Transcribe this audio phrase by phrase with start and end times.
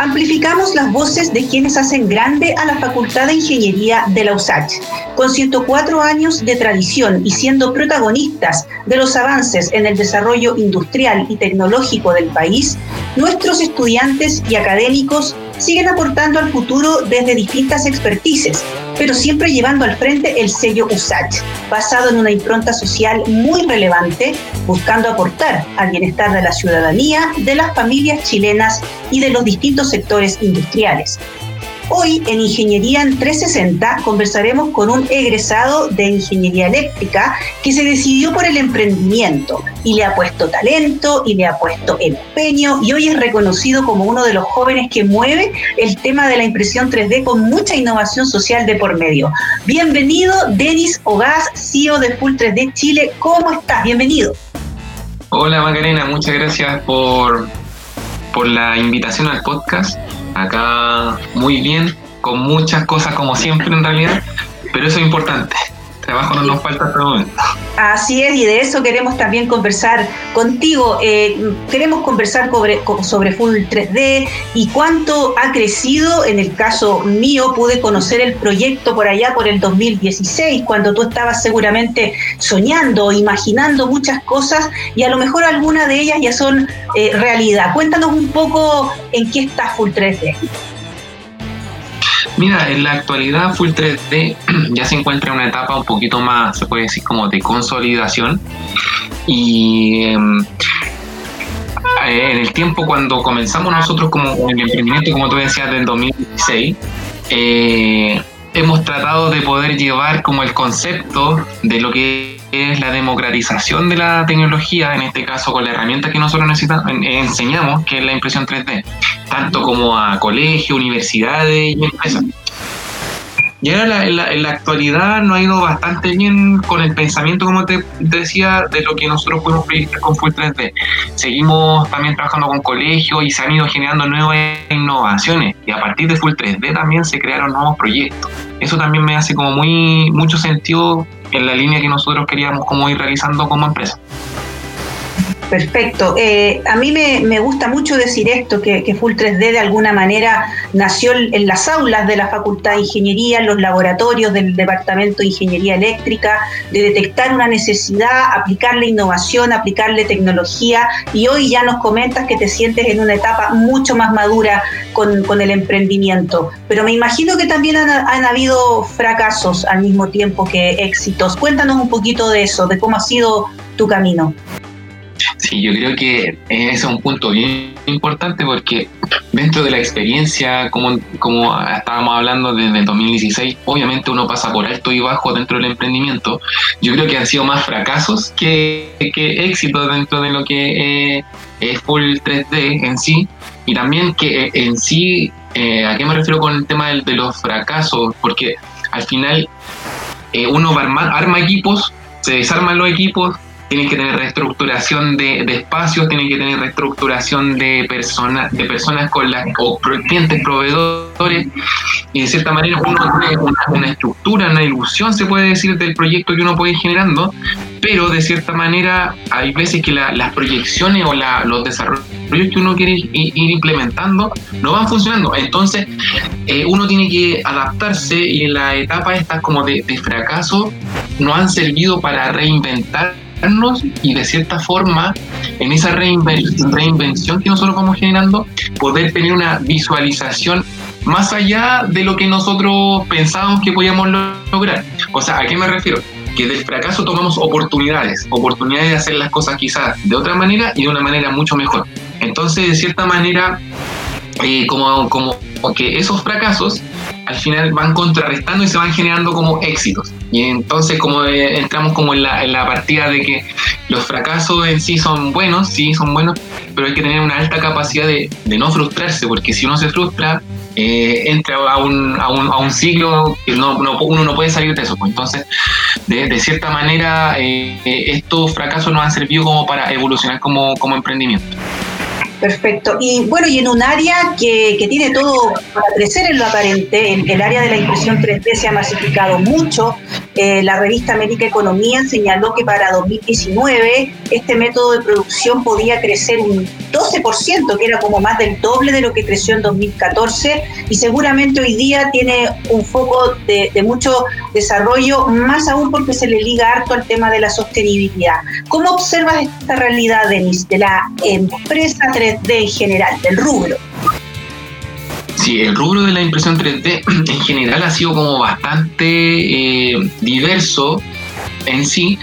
[0.00, 4.72] amplificamos las voces de quienes hacen grande a la Facultad de Ingeniería de la USACH.
[5.14, 11.26] Con 104 años de tradición y siendo protagonistas de los avances en el desarrollo industrial
[11.28, 12.78] y tecnológico del país,
[13.16, 18.64] nuestros estudiantes y académicos siguen aportando al futuro desde distintas expertices,
[19.00, 21.38] pero siempre llevando al frente el sello USACH,
[21.70, 24.34] basado en una impronta social muy relevante,
[24.66, 29.88] buscando aportar al bienestar de la ciudadanía, de las familias chilenas y de los distintos
[29.88, 31.18] sectores industriales.
[31.88, 38.34] Hoy en Ingeniería en 360 conversaremos con un egresado de Ingeniería Eléctrica que se decidió
[38.34, 43.08] por el emprendimiento y le ha puesto talento y le ha puesto empeño y hoy
[43.08, 47.24] es reconocido como uno de los jóvenes que mueve el tema de la impresión 3D
[47.24, 49.32] con mucha innovación social de por medio.
[49.66, 53.12] Bienvenido, Denis Ogaz, CEO de Full 3D Chile.
[53.18, 53.84] ¿Cómo estás?
[53.84, 54.32] Bienvenido.
[55.30, 57.48] Hola Macarena, muchas gracias por,
[58.34, 59.96] por la invitación al podcast
[60.34, 64.22] acá muy bien, con muchas cosas como siempre en realidad,
[64.72, 65.56] pero eso es importante.
[66.10, 67.42] Trabajo no nos falta hasta el momento.
[67.76, 70.98] Así es, y de eso queremos también conversar contigo.
[71.00, 72.50] Eh, queremos conversar
[73.02, 76.24] sobre, Full 3D y cuánto ha crecido.
[76.24, 81.02] En el caso mío, pude conocer el proyecto por allá por el 2016, cuando tú
[81.02, 86.68] estabas seguramente soñando, imaginando muchas cosas y a lo mejor algunas de ellas ya son
[86.96, 87.72] eh, realidad.
[87.72, 90.34] Cuéntanos un poco en qué está Full 3D.
[92.36, 94.36] Mira, en la actualidad Full 3D
[94.74, 98.40] ya se encuentra en una etapa un poquito más, se puede decir, como de consolidación.
[99.26, 100.44] Y em,
[102.06, 106.76] en el tiempo cuando comenzamos nosotros como el emprendimiento, como tú decías, del 2016,
[107.30, 108.22] eh,
[108.54, 113.96] hemos tratado de poder llevar como el concepto de lo que es la democratización de
[113.96, 118.12] la tecnología, en este caso con la herramienta que nosotros necesitamos, enseñamos, que es la
[118.12, 118.84] impresión 3D,
[119.28, 122.24] tanto como a colegios, universidades y empresas.
[123.62, 127.84] Y ahora en la, actualidad nos ha ido bastante bien con el pensamiento, como te,
[127.98, 130.72] decía, de lo que nosotros podemos proyectar con Full 3D.
[131.14, 135.56] Seguimos también trabajando con colegios y se han ido generando nuevas innovaciones.
[135.66, 138.30] Y a partir de Full 3D también se crearon nuevos proyectos.
[138.60, 142.88] Eso también me hace como muy mucho sentido en la línea que nosotros queríamos como
[142.88, 143.98] ir realizando como empresa.
[145.50, 146.14] Perfecto.
[146.16, 151.12] Eh, a mí me, gusta mucho decir esto, que, Full 3D de alguna manera nació
[151.12, 155.74] en las aulas de la Facultad de Ingeniería, en los laboratorios del Departamento de Ingeniería
[155.74, 156.38] Eléctrica,
[156.70, 162.46] de detectar una necesidad, aplicarle innovación, aplicarle tecnología y hoy ya nos comentas que te
[162.46, 164.62] sientes en una etapa mucho más madura
[164.92, 166.50] con, el emprendimiento.
[166.68, 171.36] Pero me imagino que también han, han habido fracasos al mismo tiempo que éxitos.
[171.36, 173.46] Cuéntanos un poquito de eso, de cómo ha sido
[173.76, 174.34] tu camino.
[175.40, 178.88] Sí, yo creo que ese es un punto bien importante porque
[179.32, 184.66] dentro de la experiencia, como, como estábamos hablando desde el 2016, obviamente uno pasa por
[184.66, 186.42] alto y bajo dentro del emprendimiento.
[186.82, 191.24] Yo creo que han sido más fracasos que, que éxitos dentro de lo que eh,
[191.60, 193.26] es Full 3D en sí.
[193.64, 197.00] Y también que eh, en sí, eh, ¿a qué me refiero con el tema de,
[197.00, 198.14] de los fracasos?
[198.20, 198.56] Porque
[198.90, 199.48] al final
[200.50, 203.36] uno va arma, arma equipos, se desarman los equipos,
[203.70, 209.30] tienen que tener reestructuración de, espacios, tienen que tener reestructuración de personas, de personas con
[209.30, 211.46] las o clientes proveedores,
[212.12, 213.36] y de cierta manera uno tiene
[213.68, 217.32] una, estructura, una ilusión, se puede decir, del proyecto que uno puede ir generando,
[217.80, 222.94] pero de cierta manera hay veces que las proyecciones o los desarrollos que uno quiere
[222.94, 224.32] ir, implementando
[224.62, 225.32] no van funcionando.
[225.36, 225.86] Entonces,
[226.48, 230.72] eh, uno tiene que adaptarse y en la etapa estas como de fracaso
[231.20, 233.29] no han servido para reinventar
[234.02, 235.14] y de cierta forma
[235.58, 238.46] en esa reinvención que nosotros vamos generando,
[238.78, 240.64] poder tener una visualización
[241.04, 244.08] más allá de lo que nosotros pensábamos que podíamos
[244.52, 244.84] lograr.
[245.12, 246.02] O sea, ¿a qué me refiero?
[246.36, 250.82] Que del fracaso tomamos oportunidades, oportunidades de hacer las cosas quizás de otra manera y
[250.82, 251.86] de una manera mucho mejor.
[252.20, 253.58] Entonces, de cierta manera,
[254.42, 255.38] eh, como, como
[255.74, 256.82] que esos fracasos
[257.30, 260.12] al final van contrarrestando y se van generando como éxitos.
[260.32, 263.44] Y entonces como eh, entramos como en la, en la partida de que
[263.88, 266.38] los fracasos en sí son buenos, sí son buenos,
[266.74, 269.88] pero hay que tener una alta capacidad de, de no frustrarse, porque si uno se
[269.88, 270.42] frustra,
[270.76, 274.74] eh, entra a un, a, un, a un ciclo que no, uno no puede salir
[274.74, 274.96] de eso.
[275.04, 275.46] Entonces,
[276.06, 280.94] de, de cierta manera, eh, estos fracasos nos han servido como para evolucionar como, como
[280.96, 281.56] emprendimiento.
[282.40, 282.96] Perfecto.
[283.00, 287.12] Y bueno, y en un área que, que tiene todo para crecer en lo aparente,
[287.12, 289.94] el, área de la impresión 3D se ha masificado mucho.
[290.36, 296.38] Eh, la revista América Economía señaló que para 2019 este método de producción podía crecer
[296.38, 300.94] un 12%, que era como más del doble de lo que creció en 2014, y
[300.94, 306.40] seguramente hoy día tiene un foco de, de mucho desarrollo, más aún porque se le
[306.40, 308.36] liga harto al tema de la sostenibilidad.
[308.68, 313.76] ¿Cómo observas esta realidad, Denis, de la empresa 3D en general, del rubro?
[315.36, 321.00] Sí, el rubro de la impresión 3D en general ha sido como bastante eh, diverso
[321.66, 322.18] en sí.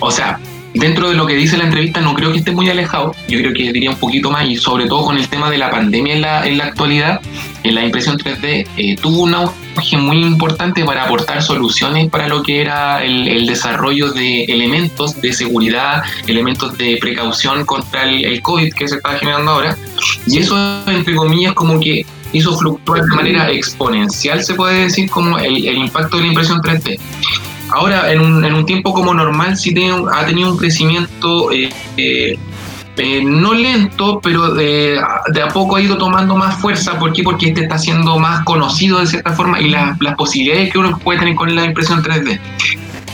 [0.00, 0.40] O sea,
[0.78, 3.52] dentro de lo que dice la entrevista no creo que esté muy alejado, yo creo
[3.52, 6.20] que diría un poquito más y sobre todo con el tema de la pandemia en
[6.20, 7.20] la, en la actualidad,
[7.62, 12.42] en la impresión 3D eh, tuvo un auge muy importante para aportar soluciones para lo
[12.42, 18.42] que era el, el desarrollo de elementos de seguridad, elementos de precaución contra el, el
[18.42, 19.76] COVID que se está generando ahora.
[20.26, 20.56] Y eso,
[20.86, 25.78] entre comillas, como que hizo fluctuar de manera exponencial, se puede decir, como el, el
[25.78, 26.98] impacto de la impresión 3D.
[27.76, 31.68] Ahora, en un, en un tiempo como normal, sí tiene, ha tenido un crecimiento eh,
[31.98, 32.38] eh,
[32.96, 34.98] eh, no lento, pero de,
[35.34, 36.98] de, a poco ha ido tomando más fuerza.
[36.98, 37.22] ¿Por qué?
[37.22, 40.98] Porque este está siendo más conocido de cierta forma y la, las posibilidades que uno
[40.98, 42.40] puede tener con la impresión 3D.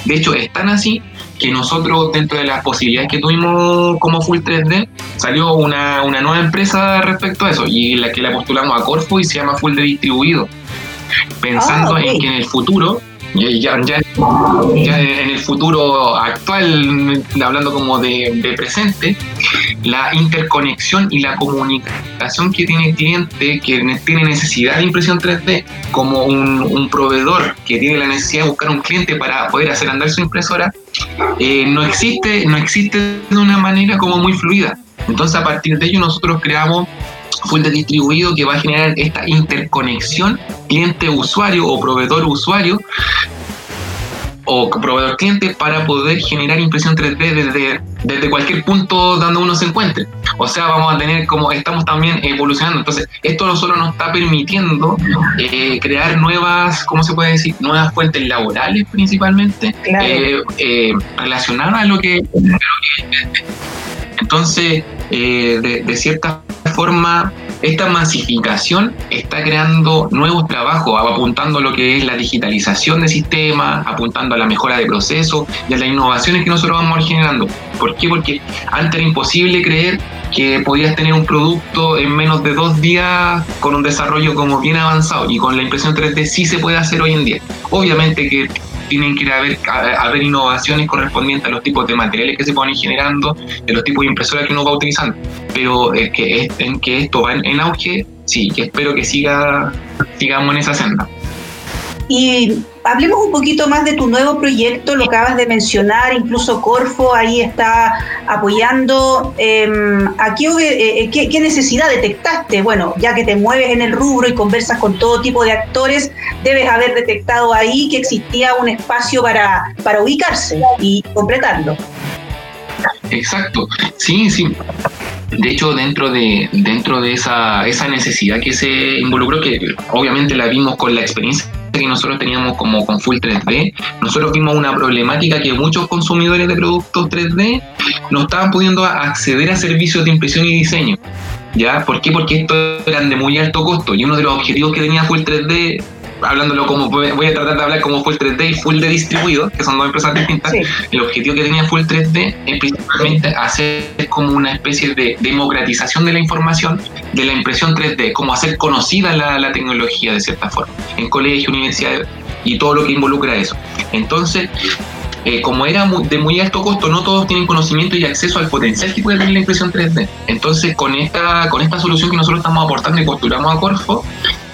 [0.04, 1.02] De hecho, es tan así
[1.40, 6.38] que nosotros, dentro de las posibilidades que tuvimos como Full 3D, salió una, una nueva
[6.38, 9.74] empresa respecto a eso y la que la postulamos a Corfo y se llama Full
[9.74, 10.48] de Distribuido.
[11.40, 12.10] Pensando oh, okay.
[12.10, 13.00] en que en el futuro
[13.34, 13.80] ya, ya,
[14.74, 19.16] ya, en el futuro actual, hablando como de, de, presente,
[19.84, 25.64] la interconexión y la comunicación que tiene el cliente, que tiene necesidad de impresión 3D,
[25.90, 29.88] como un, un proveedor que tiene la necesidad de buscar un cliente para poder hacer
[29.88, 30.72] andar su impresora,
[31.38, 32.98] eh, no, existe, no existe
[33.30, 34.78] de una manera como muy fluida.
[35.08, 36.86] Entonces, a partir de ello, nosotros creamos
[37.44, 40.38] full de distribuido que va a generar esta interconexión
[40.68, 42.80] cliente-usuario o proveedor-usuario
[44.44, 49.66] o proveedor cliente para poder generar impresión 3D desde, desde cualquier punto donde uno se
[49.66, 50.06] encuentre.
[50.38, 52.80] O sea, vamos a tener como estamos también evolucionando.
[52.80, 54.96] Entonces, esto no solo nos está permitiendo
[55.38, 57.54] eh, crear nuevas, ¿cómo se puede decir?
[57.60, 60.04] Nuevas fuentes laborales principalmente, claro.
[60.06, 62.22] eh, eh, relacionadas a lo que...
[64.20, 67.32] Entonces, de, de cierta forma,
[67.62, 73.86] esta masificación está creando nuevos trabajos, apuntando a lo que es la digitalización de sistemas,
[73.86, 77.46] apuntando a la mejora de procesos y a las innovaciones que nosotros vamos generando.
[77.78, 78.08] ¿Por qué?
[78.08, 78.40] Porque
[78.70, 80.00] antes era imposible creer
[80.34, 84.76] que podías tener un producto en menos de dos días con un desarrollo como bien
[84.76, 87.42] avanzado y con la impresión 3D sí se puede hacer hoy en día.
[87.70, 88.48] Obviamente que
[88.92, 89.58] tienen que haber,
[89.98, 93.34] haber innovaciones correspondientes a los tipos de materiales que se ponen generando,
[93.64, 95.16] de los tipos de impresoras que uno va utilizando.
[95.54, 96.50] Pero que
[96.84, 99.72] esto va en, en auge, sí, que espero que siga,
[100.18, 101.08] sigamos en esa senda.
[102.14, 107.14] Y hablemos un poquito más de tu nuevo proyecto, lo acabas de mencionar, incluso Corfo
[107.14, 107.94] ahí está
[108.26, 109.34] apoyando.
[109.38, 109.66] Eh,
[110.18, 112.60] aquí, eh, ¿qué, ¿qué, necesidad detectaste?
[112.60, 116.12] Bueno, ya que te mueves en el rubro y conversas con todo tipo de actores,
[116.44, 121.78] debes haber detectado ahí que existía un espacio para, para ubicarse y completarlo.
[123.08, 123.66] Exacto,
[123.96, 124.54] sí, sí.
[125.30, 128.68] De hecho, dentro de, dentro de esa, esa necesidad que se
[128.98, 129.58] involucró, que
[129.92, 134.54] obviamente la vimos con la experiencia que nosotros teníamos como con Full 3D, nosotros vimos
[134.54, 137.62] una problemática que muchos consumidores de productos 3D
[138.10, 140.96] no estaban pudiendo acceder a servicios de impresión y diseño.
[141.54, 141.84] ¿Ya?
[141.84, 142.12] ¿Por qué?
[142.12, 145.20] Porque estos eran de muy alto costo y uno de los objetivos que tenía Full
[145.20, 145.82] 3D
[146.22, 149.64] hablándolo como voy a tratar de hablar como Full 3D y Full de distribuido, que
[149.64, 150.60] son dos empresas distintas, sí.
[150.90, 156.12] el objetivo que tenía Full 3D es principalmente hacer como una especie de democratización de
[156.12, 156.80] la información
[157.12, 161.48] de la impresión 3D, como hacer conocida la, la tecnología de cierta forma, en colegios,
[161.48, 162.06] universidades
[162.44, 163.56] y todo lo que involucra eso.
[163.92, 164.48] Entonces,
[165.24, 168.92] eh, como era de muy alto costo, no todos tienen conocimiento y acceso al potencial
[168.92, 170.08] que puede tener la impresión 3D.
[170.26, 174.04] Entonces, con esta, con esta solución que nosotros estamos aportando y postulamos a Corfo,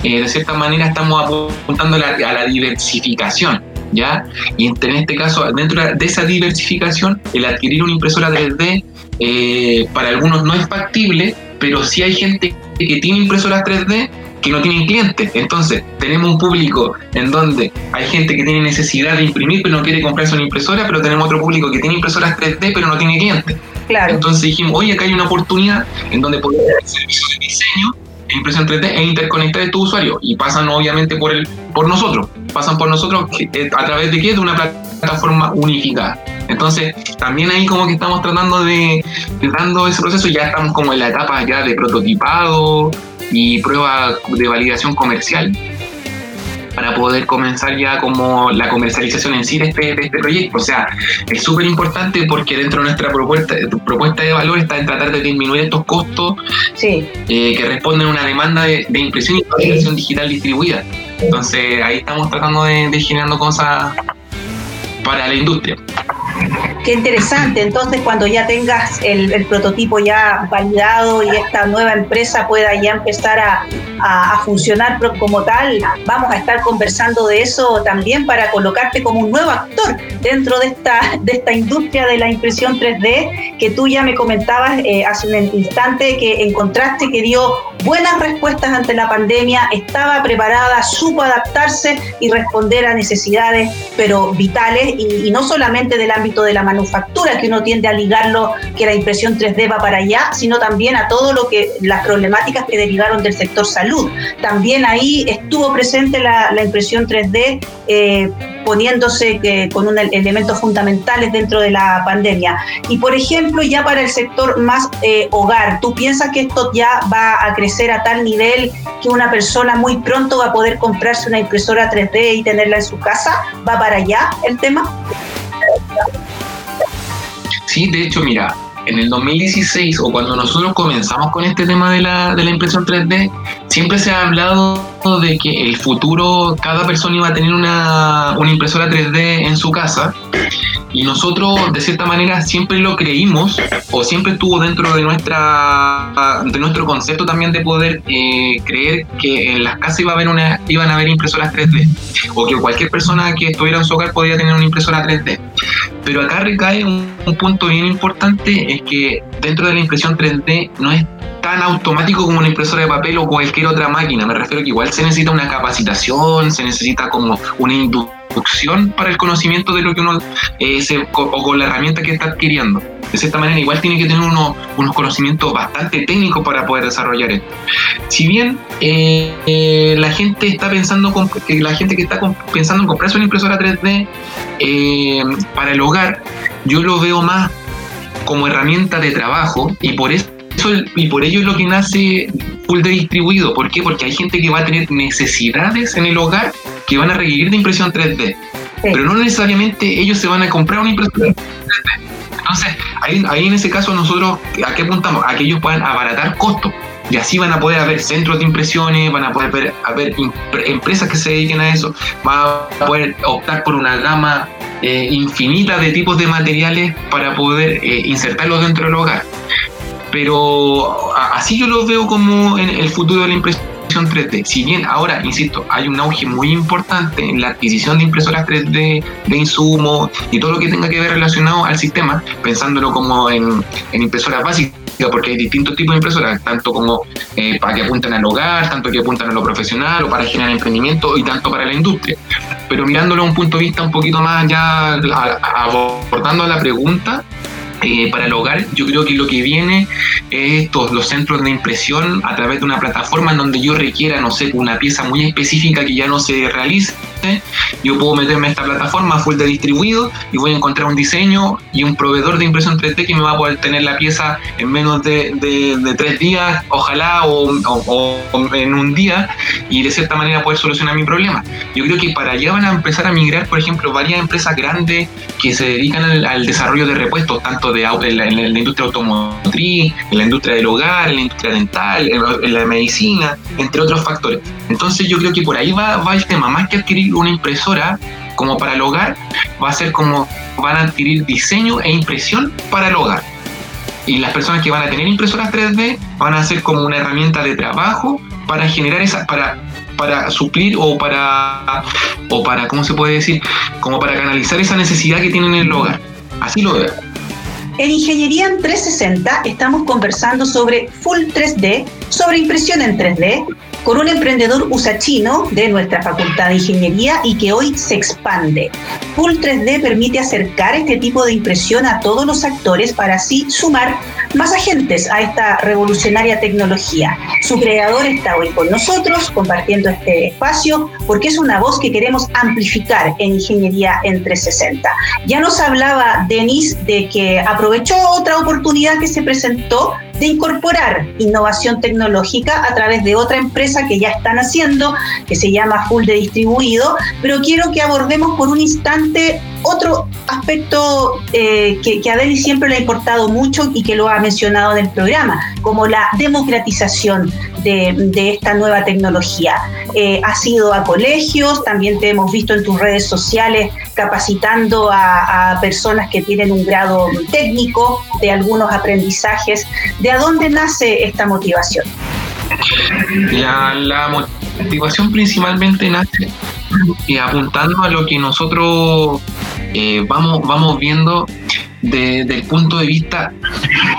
[0.02, 3.62] eh, de cierta manera estamos apuntando a la, a la diversificación.
[3.90, 4.26] ¿Ya?
[4.58, 8.84] Y en este caso, dentro de esa diversificación, el adquirir una impresora 3D
[9.18, 14.10] eh, para algunos no es factible, pero sí hay gente que tiene impresoras 3D
[14.42, 15.30] que no tienen clientes.
[15.34, 19.82] Entonces, tenemos un público en donde hay gente que tiene necesidad de imprimir, pero no
[19.82, 23.18] quiere comprarse una impresora, pero tenemos otro público que tiene impresoras 3D, pero no tiene
[23.18, 23.56] clientes.
[23.88, 24.14] Claro.
[24.14, 28.66] Entonces dijimos, oye, acá hay una oportunidad en donde podemos hacer servicios de diseño impresión
[28.66, 30.18] 3D e interconectar a tu usuario.
[30.22, 32.28] Y pasan obviamente por, el, por nosotros.
[32.52, 33.30] Pasan por nosotros
[33.76, 34.34] a través de qué?
[34.34, 36.22] De una plataforma unificada.
[36.48, 39.04] Entonces, también ahí como que estamos tratando de,
[39.40, 42.90] de dando ese proceso, ya estamos como en la etapa ya de prototipado
[43.30, 45.52] y prueba de validación comercial
[46.78, 50.58] para poder comenzar ya como la comercialización en sí de este, de este proyecto.
[50.58, 50.86] O sea,
[51.28, 55.20] es súper importante porque dentro de nuestra propuesta, propuesta de valor está en tratar de
[55.20, 56.36] disminuir estos costos
[56.80, 60.84] eh, que responden a una demanda de, impresión y fabricación digital distribuida.
[61.18, 63.96] Entonces ahí estamos tratando de, de generando cosas
[65.02, 65.76] para la industria.
[66.84, 67.60] Qué interesante.
[67.60, 73.38] Entonces, cuando ya tengas el, prototipo ya validado y esta nueva empresa pueda ya empezar
[73.38, 73.66] a,
[74.44, 79.50] funcionar como tal, vamos a estar conversando de eso también para colocarte como un nuevo
[79.50, 84.14] actor dentro de esta, de esta industria de la impresión 3D que tú ya me
[84.14, 87.52] comentabas eh, hace un instante que encontraste que dio
[87.84, 94.94] buenas respuestas ante la pandemia, estaba preparada, supo adaptarse y responder a necesidades, pero vitales,
[94.98, 98.94] y, no solamente del ámbito de la manufactura, que uno tiende a ligarlo, que la
[98.94, 103.22] impresión 3D va para allá, sino también a todo lo que las problemáticas que derivaron
[103.22, 104.10] del sector salud.
[104.40, 107.64] También ahí estuvo presente la, impresión 3D.
[107.86, 108.30] Eh,
[108.68, 109.40] poniéndose
[109.72, 112.58] con un, elementos fundamentales dentro de la pandemia.
[112.90, 117.00] Y por ejemplo, ya para el sector más eh, hogar, ¿tú piensas que esto ya
[117.10, 118.70] va a crecer a tal nivel
[119.02, 122.82] que una persona muy pronto va a poder comprarse una impresora 3D y tenerla en
[122.82, 123.42] su casa?
[123.66, 125.02] ¿Va para allá el tema?
[127.64, 128.54] Sí, de hecho, mira,
[128.88, 132.86] en el 2016 o cuando nosotros comenzamos con este tema de la, de la impresión
[132.86, 133.30] 3D,
[133.68, 134.82] siempre se ha hablado
[135.20, 139.70] de que el futuro, cada persona iba a tener una, una impresora 3D en su
[139.70, 140.14] casa
[140.92, 146.58] y nosotros de cierta manera siempre lo creímos o siempre estuvo dentro de nuestra de
[146.58, 150.60] nuestro concepto también de poder eh, creer que en las casas iba a haber una,
[150.68, 151.88] iban a haber impresoras 3D
[152.34, 155.38] o que cualquier persona que estuviera en su hogar podía tener una impresora 3D.
[156.04, 160.70] Pero acá recae un, un punto bien importante, es que dentro de la impresión 3D
[160.78, 161.04] no es
[161.42, 164.26] tan automático como una impresora de papel o cualquier otra máquina.
[164.26, 167.74] Me refiero que igual se necesita una capacitación, se necesita como una
[168.96, 170.18] para el conocimiento de lo que uno
[170.58, 172.82] eh, o con la herramienta que está adquiriendo.
[173.10, 177.30] De cierta manera, igual tiene que tener unos, unos conocimientos bastante técnicos para poder desarrollar
[177.32, 177.54] esto.
[178.08, 181.12] Si bien eh, eh, la gente está pensando,
[181.48, 182.20] la gente que está
[182.52, 184.06] pensando en comprarse una impresora 3D
[185.54, 186.22] para el hogar,
[186.64, 187.50] yo lo veo más
[188.24, 190.37] como herramienta de trabajo y por eso
[190.96, 192.28] y por ello es lo que nace
[192.66, 193.54] full de distribuido.
[193.54, 193.82] ¿Por qué?
[193.82, 196.52] Porque hay gente que va a tener necesidades en el hogar
[196.86, 198.36] que van a requerir de impresión 3D.
[198.82, 201.34] Pero no necesariamente ellos se van a comprar una impresora 3D.
[202.38, 205.22] Entonces, ahí, en ese caso nosotros, ¿a qué apuntamos?
[205.26, 206.72] A que ellos puedan abaratar costos.
[207.10, 210.14] Y así van a poder haber centros de impresiones, van a poder haber,
[210.66, 214.46] empresas que se dediquen a eso, van a poder optar por una gama
[214.82, 219.24] eh, infinita de tipos de materiales para poder eh, insertarlos dentro del hogar
[220.10, 224.44] pero así yo lo veo como en el futuro de la impresión 3D.
[224.44, 229.02] Si bien ahora, insisto, hay un auge muy importante en la adquisición de impresoras 3D,
[229.26, 233.64] de insumos y todo lo que tenga que ver relacionado al sistema, pensándolo como en,
[233.92, 234.78] impresoras básicas
[235.12, 237.02] porque hay distintos tipos de impresoras, tanto como
[237.36, 240.50] eh, para que apunten al hogar, tanto que apuntan a lo profesional o para generar
[240.50, 242.16] emprendimiento y tanto para la industria.
[242.68, 244.94] Pero mirándolo a un punto de vista un poquito más ya
[245.54, 247.22] abordando la pregunta,
[247.82, 249.86] eh, para el hogar, yo creo que lo que viene
[250.30, 254.20] es estos, los centros de impresión a través de una plataforma en donde yo requiera,
[254.20, 256.94] no sé, una pieza muy específica que ya no se realice
[257.82, 261.58] yo puedo meterme a esta plataforma full de distribuido y voy a encontrar un diseño
[261.72, 264.70] y un proveedor de impresión 3D que me va a poder tener la pieza en
[264.70, 268.18] menos de, de, tres días, ojalá, o,
[268.54, 269.28] en un día,
[269.68, 271.42] y de cierta manera poder solucionar mi problema.
[271.74, 275.08] Yo creo que para allá van a empezar a migrar, por ejemplo, varias empresas grandes
[275.40, 277.40] que se dedican al, desarrollo de repuestos,
[277.72, 281.52] de, en, la, en la industria automotriz, en la industria del hogar, en la industria
[281.52, 284.40] dental, en, la medicina, entre otros factores.
[284.68, 287.98] Entonces yo creo que por ahí va, va el tema, más que adquirir una impresora
[288.36, 289.16] como para el hogar,
[289.62, 290.28] va a ser como
[290.62, 293.22] van a adquirir diseño e impresión para el hogar.
[294.06, 297.42] Y las personas que van a tener impresoras 3D van a ser como una herramienta
[297.42, 299.58] de trabajo para generar esas, para,
[299.96, 301.82] para suplir o para,
[302.30, 303.42] o para, ¿cómo se puede decir?
[303.80, 306.00] Como para canalizar esa necesidad que tienen en el hogar.
[306.40, 307.07] Así lo veo.
[307.78, 313.46] En Ingeniería en 360 estamos conversando sobre Full 3D, sobre impresión en 3D,
[313.84, 318.70] con un emprendedor usachino de nuestra Facultad de Ingeniería y que hoy se expande.
[319.16, 323.98] Full 3D permite acercar este tipo de impresión a todos los actores para así sumar
[324.34, 327.16] más agentes a esta revolucionaria tecnología.
[327.42, 332.28] Su creador está hoy con nosotros compartiendo este espacio porque es una voz que queremos
[332.34, 334.88] amplificar en Ingeniería en 360.
[335.26, 341.80] Ya nos hablaba Denis de que aprovechó otra oportunidad que se presentó de incorporar innovación
[341.80, 344.94] tecnológica a través de otra empresa que ya están haciendo,
[345.26, 351.20] que se llama Full de Distribuido, pero quiero que abordemos por un instante otro aspecto
[351.32, 354.86] eh, que, a Deli siempre le ha importado mucho y que lo ha mencionado en
[354.86, 357.32] el programa, como la democratización
[357.62, 359.54] de, esta nueva tecnología.
[359.94, 365.58] Eh, has ido a colegios, también te hemos visto en tus redes sociales capacitando a,
[365.60, 369.66] personas que tienen un grado técnico de algunos aprendizajes.
[369.98, 371.84] ¿De dónde nace esta motivación?
[373.32, 374.08] La,
[374.62, 376.28] motivación principalmente nace
[377.08, 379.20] eh, apuntando a lo que nosotros
[379.74, 381.26] eh, vamos, vamos viendo
[381.82, 383.32] desde el punto de vista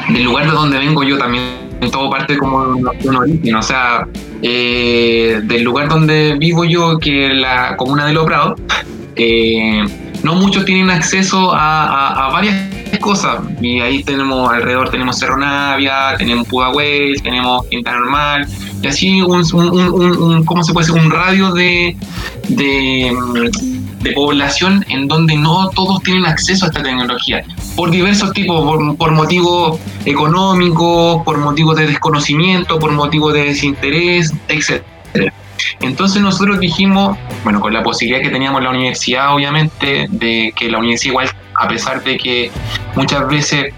[0.09, 1.43] del lugar de donde vengo yo también
[1.81, 4.05] en todo parte como un origen, o sea,
[4.41, 8.55] eh, del lugar donde vivo yo, que es la comuna de Loprado,
[10.23, 12.55] no muchos tienen acceso a, varias
[12.99, 13.39] cosas.
[13.61, 18.47] Y ahí tenemos alrededor, tenemos Cerro Navia, tenemos Pudahuel, tenemos Quinta Normal,
[18.81, 21.01] y así un, ¿cómo se puede decir?
[21.01, 21.95] Un radio de,
[22.49, 23.15] de,
[24.15, 27.43] población en donde no todos tienen acceso a esta tecnología,
[27.75, 34.33] por diversos tipos, por, por motivos económicos, por motivos de desconocimiento, por motivos de desinterés,
[34.47, 34.81] etc.
[35.81, 40.79] Entonces nosotros dijimos, bueno, con la posibilidad que teníamos la universidad, obviamente, de que la
[40.79, 42.51] universidad igual, a pesar de que
[42.95, 43.73] muchas veces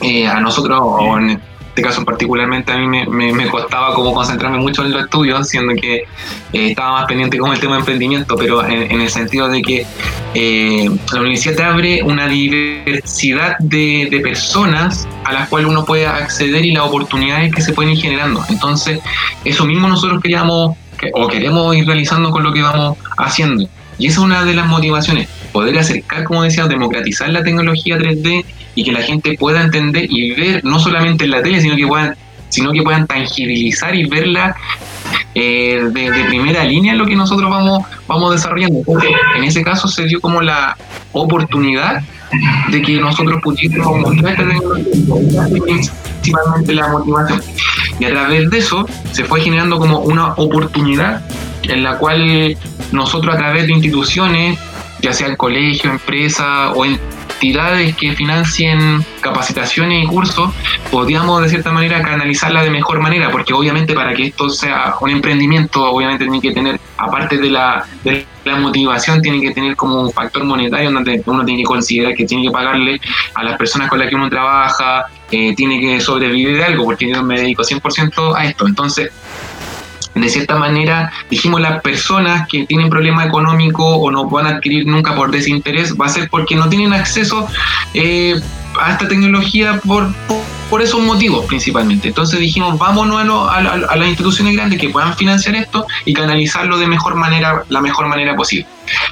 [0.00, 1.40] eh, a nosotros, o en
[1.78, 5.96] este caso particularmente a mí me, costaba como concentrarme mucho en los estudios, siendo que
[5.96, 6.06] eh,
[6.52, 9.86] estaba más pendiente con el tema de emprendimiento, pero en, el sentido de que
[10.34, 16.06] eh, la universidad te abre una diversidad de, de, personas a las cuales uno puede
[16.06, 18.44] acceder y las oportunidades que se pueden ir generando.
[18.48, 19.00] Entonces,
[19.44, 20.76] eso mismo nosotros queríamos
[21.14, 23.68] o queremos ir realizando con lo que vamos haciendo.
[23.98, 28.44] Y esa es una de las motivaciones, poder acercar, como decía, democratizar la tecnología 3D
[28.74, 31.86] y que la gente pueda entender y ver, no solamente en la tele, sino que
[31.86, 32.16] puedan,
[32.48, 34.54] sino que puedan tangibilizar y verla
[35.34, 38.82] eh, de, primera línea lo que nosotros vamos, vamos desarrollando.
[39.36, 40.76] en ese caso se dio como la
[41.12, 42.02] oportunidad
[42.70, 47.42] de que nosotros pudiéramos mostrar esta tecnología, principalmente la motivación.
[47.98, 51.22] Y a través de eso se fue generando como una oportunidad
[51.62, 52.56] en la cual
[52.92, 54.58] nosotros a través de instituciones,
[55.00, 60.52] ya sea el colegio, empresa o entidades que financien capacitaciones y cursos,
[60.90, 65.10] podíamos de cierta manera canalizarla de mejor manera, porque obviamente para que esto sea un
[65.10, 70.02] emprendimiento, obviamente tiene que tener, aparte de la, de la motivación, tiene que tener como
[70.02, 73.00] un factor monetario donde uno tiene que considerar que tiene que pagarle
[73.34, 77.08] a las personas con las que uno trabaja, eh, tiene que sobrevivir de algo, porque
[77.08, 78.66] yo me dedico 100% a esto.
[78.66, 79.10] Entonces,
[80.20, 85.14] de cierta manera, dijimos las personas que tienen problema económico o no puedan adquirir nunca
[85.14, 87.46] por desinterés, va a ser porque no tienen acceso
[87.94, 88.40] eh,
[88.80, 90.12] a esta tecnología por,
[90.70, 92.08] por, esos motivos principalmente.
[92.08, 96.86] Entonces dijimos, vámonos a, a, las instituciones grandes que puedan financiar esto y canalizarlo de
[96.86, 98.66] mejor manera, la mejor manera posible.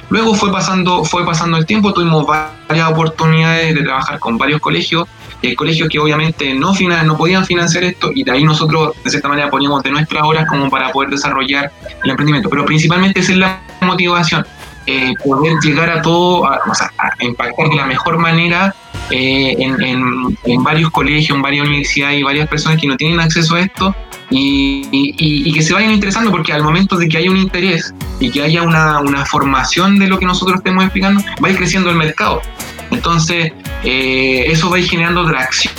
[0.09, 5.07] Luego fue pasando, fue pasando el tiempo, tuvimos varias oportunidades de trabajar con varios colegios,
[5.41, 6.73] eh, colegios que obviamente no,
[7.05, 10.45] no podían financiar esto y de ahí nosotros de cierta manera poníamos de nuestras horas
[10.47, 11.71] como para poder desarrollar
[12.03, 12.49] el emprendimiento.
[12.49, 14.45] Pero principalmente esa es la motivación,
[14.87, 18.73] eh, poder llegar a todo, o sea, a impactar de la mejor manera
[19.09, 23.61] eh, en, varios colegios, en varias universidades y varias personas que no tienen acceso a
[23.61, 23.95] esto
[24.29, 28.41] y, que se vayan interesando porque al momento de que haya un interés y que
[28.41, 32.41] haya una, formación de lo que nosotros estemos explicando, va a ir creciendo el mercado.
[32.91, 33.51] Entonces,
[33.83, 35.73] eh, eso va a ir generando tracción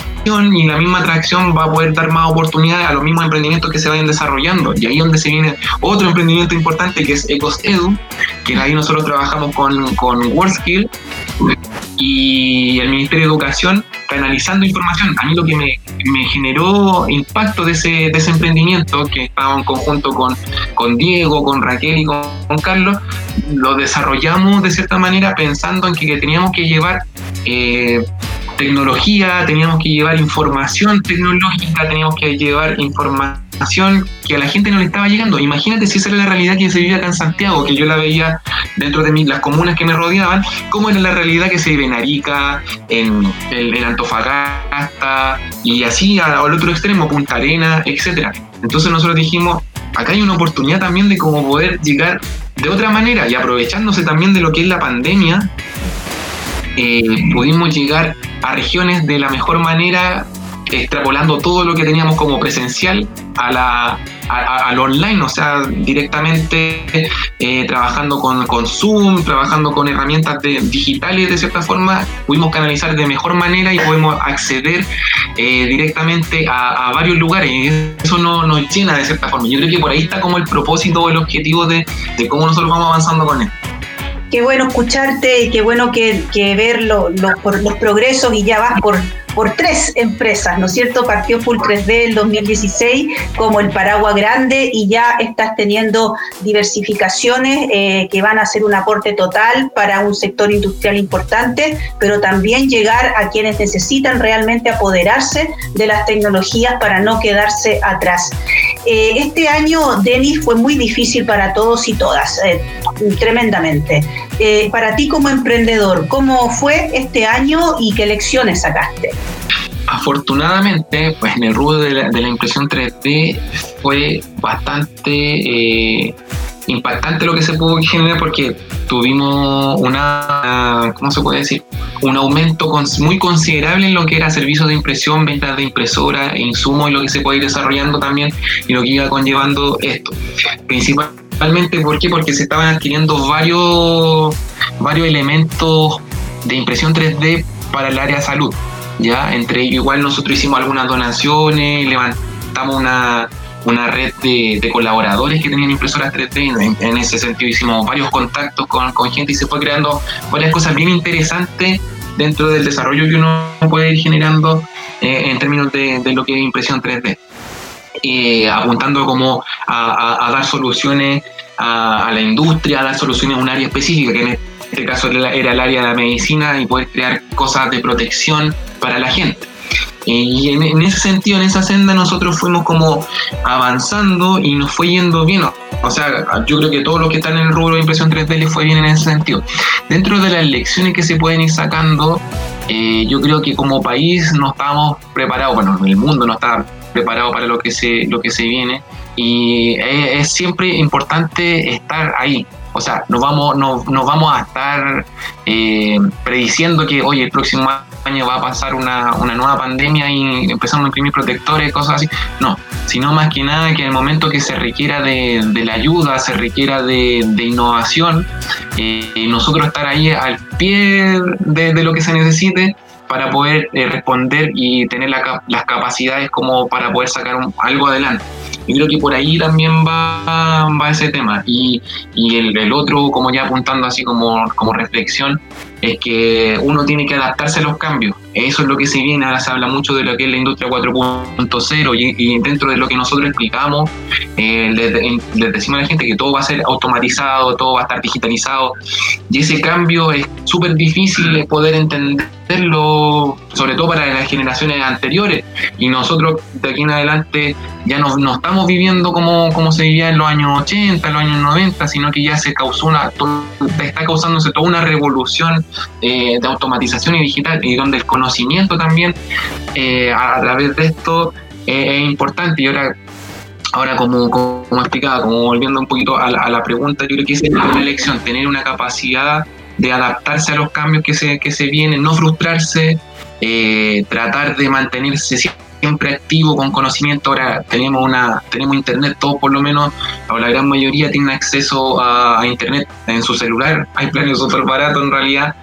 [0.55, 3.79] y la misma atracción va a poder dar más oportunidades a los mismos emprendimientos que
[3.79, 4.73] se vayan desarrollando.
[4.75, 7.97] Y ahí es donde se viene otro emprendimiento importante que es Ecos Edu,
[8.45, 10.89] que ahí nosotros trabajamos con, con WorldSkill
[11.99, 15.15] y el Ministerio de Educación canalizando información.
[15.21, 15.79] A mí lo que me,
[16.29, 20.35] generó impacto de ese, emprendimiento, que estaba en conjunto con,
[20.73, 22.23] con Diego, con Raquel y con,
[22.63, 22.97] Carlos,
[23.53, 27.03] lo desarrollamos de cierta manera pensando en que, teníamos que llevar
[27.45, 28.03] eh,
[28.59, 34.79] tecnología, teníamos que llevar información tecnológica, teníamos que llevar información que a la gente no
[34.79, 35.39] le estaba llegando.
[35.39, 37.95] Imagínate si esa era la realidad que se vivía acá en Santiago, que yo la
[37.95, 38.41] veía
[38.75, 41.85] dentro de mí, las comunas que me rodeaban, cómo era la realidad que se vive
[41.85, 43.25] en Arica, en,
[43.85, 48.33] Antofagasta y así al otro extremo, Punta Arena, etcétera.
[48.61, 49.63] Entonces nosotros dijimos,
[49.95, 52.19] acá hay una oportunidad también de cómo poder llegar
[52.57, 55.49] de otra manera y aprovechándose también de lo que es la pandemia,
[56.77, 57.03] eh,
[57.33, 60.25] pudimos llegar a regiones de la mejor manera
[60.71, 67.65] extrapolando todo lo que teníamos como presencial a la, al online, o sea, directamente eh,
[67.65, 73.33] trabajando con, con, Zoom, trabajando con herramientas digitales de cierta forma, pudimos canalizar de mejor
[73.33, 74.85] manera y podemos acceder
[75.37, 79.47] eh, directamente a, varios lugares eso no, nos llena de cierta forma.
[79.47, 81.85] Yo creo que por ahí está como el propósito o el objetivo de,
[82.17, 83.58] de cómo nosotros vamos avanzando con esto
[84.31, 86.23] qué bueno escucharte y qué bueno que,
[86.55, 88.97] ver los progresos y ya vas por,
[89.35, 91.05] por tres empresas, ¿no es cierto?
[91.05, 98.07] Partió Full 3D el 2016 como el paraguas grande y ya estás teniendo diversificaciones eh,
[98.11, 103.13] que van a ser un aporte total para un sector industrial importante, pero también llegar
[103.15, 108.29] a quienes necesitan realmente apoderarse de las tecnologías para no quedarse atrás.
[108.85, 112.61] Eh, este año, Denis, fue muy difícil para todos y todas, eh,
[113.19, 114.01] tremendamente.
[114.39, 119.09] Eh, para ti como emprendedor, ¿cómo fue este año y qué lecciones sacaste?
[119.87, 123.39] Afortunadamente, pues en el rubro de la, impresión 3D
[123.81, 126.15] fue bastante
[126.69, 128.55] impactante lo que se pudo generar porque
[128.87, 131.63] tuvimos una, ¿cómo se puede decir?
[132.01, 136.89] Un aumento muy considerable en lo que era servicios de impresión, ventas de impresora insumos
[136.89, 138.33] y lo que se puede ir desarrollando también
[138.67, 140.11] y lo que iba conllevando esto.
[140.67, 142.09] Principalmente, ¿por qué?
[142.09, 144.35] Porque se estaban adquiriendo varios,
[144.79, 145.97] varios elementos
[146.45, 148.53] de impresión 3D para el área salud.
[148.99, 149.33] ¿ya?
[149.33, 153.29] Entre ellos, igual nosotros hicimos algunas donaciones, levantamos una,
[153.65, 156.77] una red de, colaboradores que tenían impresoras 3D.
[156.79, 160.89] En, ese sentido hicimos varios contactos con, gente y se fue creando varias cosas bien
[160.89, 161.81] interesantes
[162.17, 164.63] dentro del desarrollo que uno puede ir generando
[165.01, 167.17] eh, en términos de, lo que es impresión 3D.
[168.01, 171.23] Eh, apuntando como a, dar soluciones
[171.57, 174.39] a, la industria, a dar soluciones a un área específica, que en
[174.71, 178.99] este caso era el área de la medicina y poder crear cosas de protección para
[178.99, 179.47] la gente.
[180.05, 183.05] Y en, ese sentido, en esa senda, nosotros fuimos como
[183.43, 185.43] avanzando y nos fue yendo bien.
[185.81, 188.37] O sea, yo creo que todos los que están en el rubro de impresión 3D
[188.37, 189.43] les fue bien en ese sentido.
[189.87, 192.19] Dentro de las lecciones que se pueden ir sacando,
[192.67, 197.31] eh, yo creo que como país no estamos preparados, bueno, el mundo no está preparado
[197.31, 198.81] para lo que se, lo que se viene.
[199.15, 202.45] Y es, siempre importante estar ahí,
[202.79, 205.05] o sea, vamos, no, nos vamos a estar
[205.45, 207.69] eh, prediciendo que, oye, el próximo
[208.05, 212.09] año va a pasar una, nueva pandemia y empezamos a imprimir protectores, cosas así.
[212.39, 216.19] No, sino más que nada que en el momento que se requiera de, la ayuda,
[216.19, 218.25] se requiera de, innovación,
[218.77, 222.77] eh, nosotros estar ahí al pie de, lo que se necesite
[223.09, 228.23] para poder eh, responder y tener las capacidades como para poder sacar algo adelante.
[228.67, 231.43] Yo creo que por ahí también va, ese tema.
[231.45, 231.81] Y,
[232.15, 235.41] el, otro, como ya apuntando así como, como reflexión,
[235.81, 238.15] es que uno tiene que adaptarse a los cambios.
[238.33, 240.37] Eso es lo que se viene, ahora se habla mucho de lo que es la
[240.37, 243.89] industria 4.0 y, dentro de lo que nosotros explicamos,
[244.37, 247.83] eh, les, decimos a la gente que todo va a ser automatizado, todo va a
[247.83, 248.73] estar digitalizado
[249.31, 255.43] y ese cambio es súper difícil de poder entenderlo, sobre todo para las generaciones anteriores
[255.79, 260.09] y nosotros de aquí en adelante ya no, no estamos viviendo como, como se vivía
[260.09, 263.11] en los años 80, en los años 90, sino que ya se causó una,
[263.81, 265.65] está causándose toda una revolución
[266.01, 269.15] eh, de automatización y digital y donde el conocimiento también
[269.75, 271.33] eh, a través de esto
[271.65, 272.95] eh, es importante y ahora
[273.71, 277.43] ahora como, como explicaba, como volviendo un poquito a la, pregunta, yo creo que es
[277.51, 279.45] la elección, tener una capacidad
[279.77, 282.99] de adaptarse a los cambios que se, que se vienen, no frustrarse,
[284.09, 285.37] tratar de mantenerse
[285.79, 287.31] siempre activo con conocimiento.
[287.31, 289.91] Ahora tenemos una tenemos internet, todos por lo menos,
[290.29, 293.87] o la gran mayoría tienen acceso a, internet en su celular.
[293.95, 295.55] Hay planes súper baratos en realidad.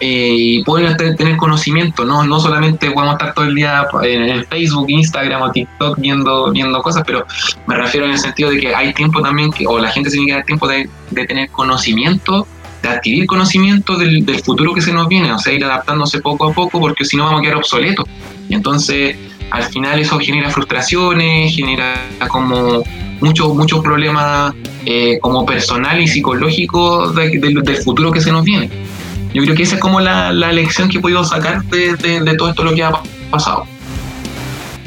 [0.00, 2.24] Eh, y pueden tener conocimiento, ¿no?
[2.24, 7.04] no solamente podemos estar todo el día en Facebook, Instagram o TikTok viendo, viendo cosas,
[7.06, 7.24] pero
[7.66, 10.26] me refiero en el sentido de que hay tiempo también, que, o la gente tiene
[10.26, 12.46] que dar tiempo de, de tener conocimiento
[12.82, 16.50] de adquirir conocimiento del, del, futuro que se nos viene, o sea, ir adaptándose poco
[16.50, 18.04] a poco, porque si no vamos a quedar obsoletos.
[18.46, 19.16] Y entonces,
[19.50, 21.94] al final eso genera frustraciones, genera
[22.28, 22.82] como
[23.20, 24.52] muchos muchos problemas
[24.84, 28.70] eh, como personal y psicológico del futuro que se nos viene.
[29.34, 32.62] Yo creo que esa es como la, lección que he podido sacar de, todo esto
[32.62, 32.92] lo que ha
[33.30, 33.66] pasado.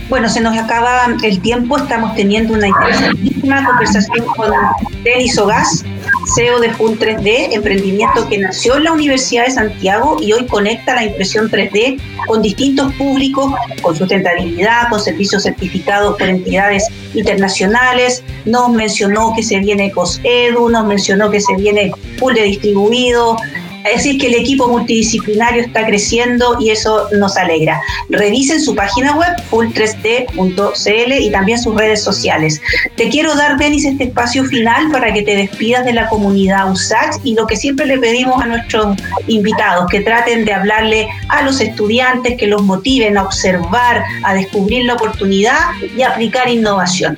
[0.07, 4.51] Bueno, se nos acaba el tiempo, estamos teniendo una interesantísima conversación con
[5.03, 5.83] Denis Ogas,
[6.33, 10.95] CEO de FUN 3D, emprendimiento que nació en la Universidad de Santiago y hoy conecta
[10.95, 18.23] la impresión 3D con distintos públicos, con sustentabilidad, con servicios certificados por entidades internacionales.
[18.45, 21.91] Nos mencionó que se viene COSEDU, nos mencionó que se viene
[22.33, 23.35] de distribuido,
[23.87, 27.81] decir, que el equipo multidisciplinario está creciendo y eso nos alegra.
[28.09, 32.61] Revisen su página web, full3d.cl y también sus redes sociales.
[32.95, 37.17] Te quiero dar, Denis, este espacio final para que te despidas de la comunidad USACH
[37.23, 38.97] y lo que siempre le pedimos a nuestros
[39.27, 44.85] invitados, que traten de hablarle a los estudiantes, que los motiven a observar, a descubrir
[44.85, 45.59] la oportunidad
[45.95, 47.17] y aplicar innovación.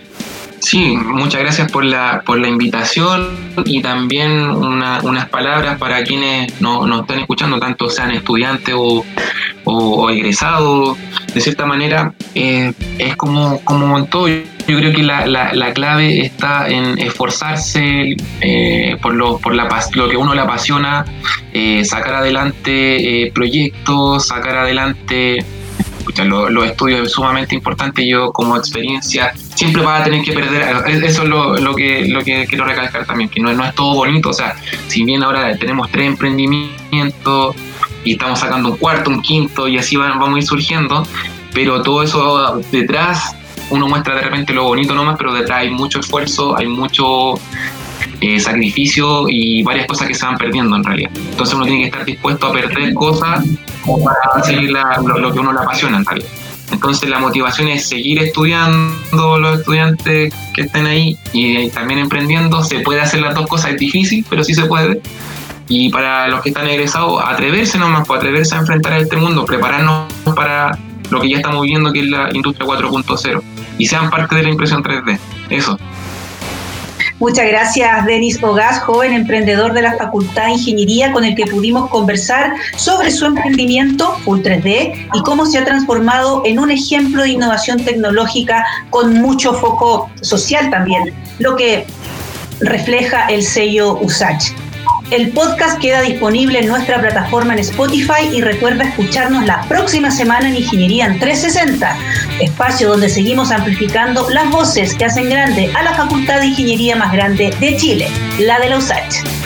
[0.59, 3.29] Sí, muchas gracias por la, por la invitación
[3.65, 10.97] y también unas palabras para quienes nos están escuchando, tanto sean estudiantes o, egresados.
[11.33, 14.27] De cierta manera, eh, es como, como en todo.
[14.27, 20.09] Yo creo que la, la, clave está en esforzarse eh, por, lo, por la, lo
[20.09, 21.05] que uno le apasiona,
[21.53, 25.45] eh, sacar adelante proyectos, sacar adelante
[26.25, 28.07] los estudios es sumamente importante.
[28.07, 30.87] Yo, como experiencia, siempre vas a tener que perder.
[31.03, 34.29] Eso es lo, que, lo que quiero recalcar también, que no, no es todo bonito.
[34.29, 34.55] O sea,
[34.87, 37.55] si bien ahora tenemos tres emprendimientos
[38.03, 41.05] y estamos sacando un cuarto, un quinto y así vamos a ir surgiendo,
[41.53, 43.35] pero todo eso detrás
[43.69, 47.35] uno muestra de repente lo bonito nomás, pero detrás hay mucho esfuerzo, hay mucho
[48.21, 51.11] eh, sacrificio y varias cosas que se van perdiendo en realidad.
[51.15, 53.45] Entonces uno tiene que estar dispuesto a perder cosas
[53.85, 56.29] para seguir lo, que uno le apasiona en realidad.
[56.71, 62.63] Entonces la motivación es seguir estudiando los estudiantes que estén ahí y también emprendiendo.
[62.63, 65.01] Se puede hacer las dos cosas, es difícil, pero sí se puede.
[65.67, 69.45] Y para los que están egresados, atreverse nomás, pues, atreverse a enfrentar a este mundo,
[69.45, 70.77] prepararnos para
[71.09, 73.41] lo que ya estamos viviendo, que es la industria 4.0.
[73.77, 75.19] Y sean parte de la impresión 3D.
[75.49, 75.79] Eso.
[77.19, 81.89] Muchas gracias, Denis Ogas, joven emprendedor de la Facultad de Ingeniería, con el que pudimos
[81.89, 87.31] conversar sobre su emprendimiento Full 3D y cómo se ha transformado en un ejemplo de
[87.31, 91.85] innovación tecnológica con mucho foco social también, lo que
[92.61, 94.68] refleja el sello USACH.
[95.11, 100.49] El podcast queda disponible en nuestra plataforma en Spotify y recuerda escucharnos la próxima semana
[100.49, 101.97] en Ingeniería en 360,
[102.39, 107.11] espacio donde seguimos amplificando las voces que hacen grande a la Facultad de Ingeniería más
[107.11, 109.38] grande de Chile, la de la USACH.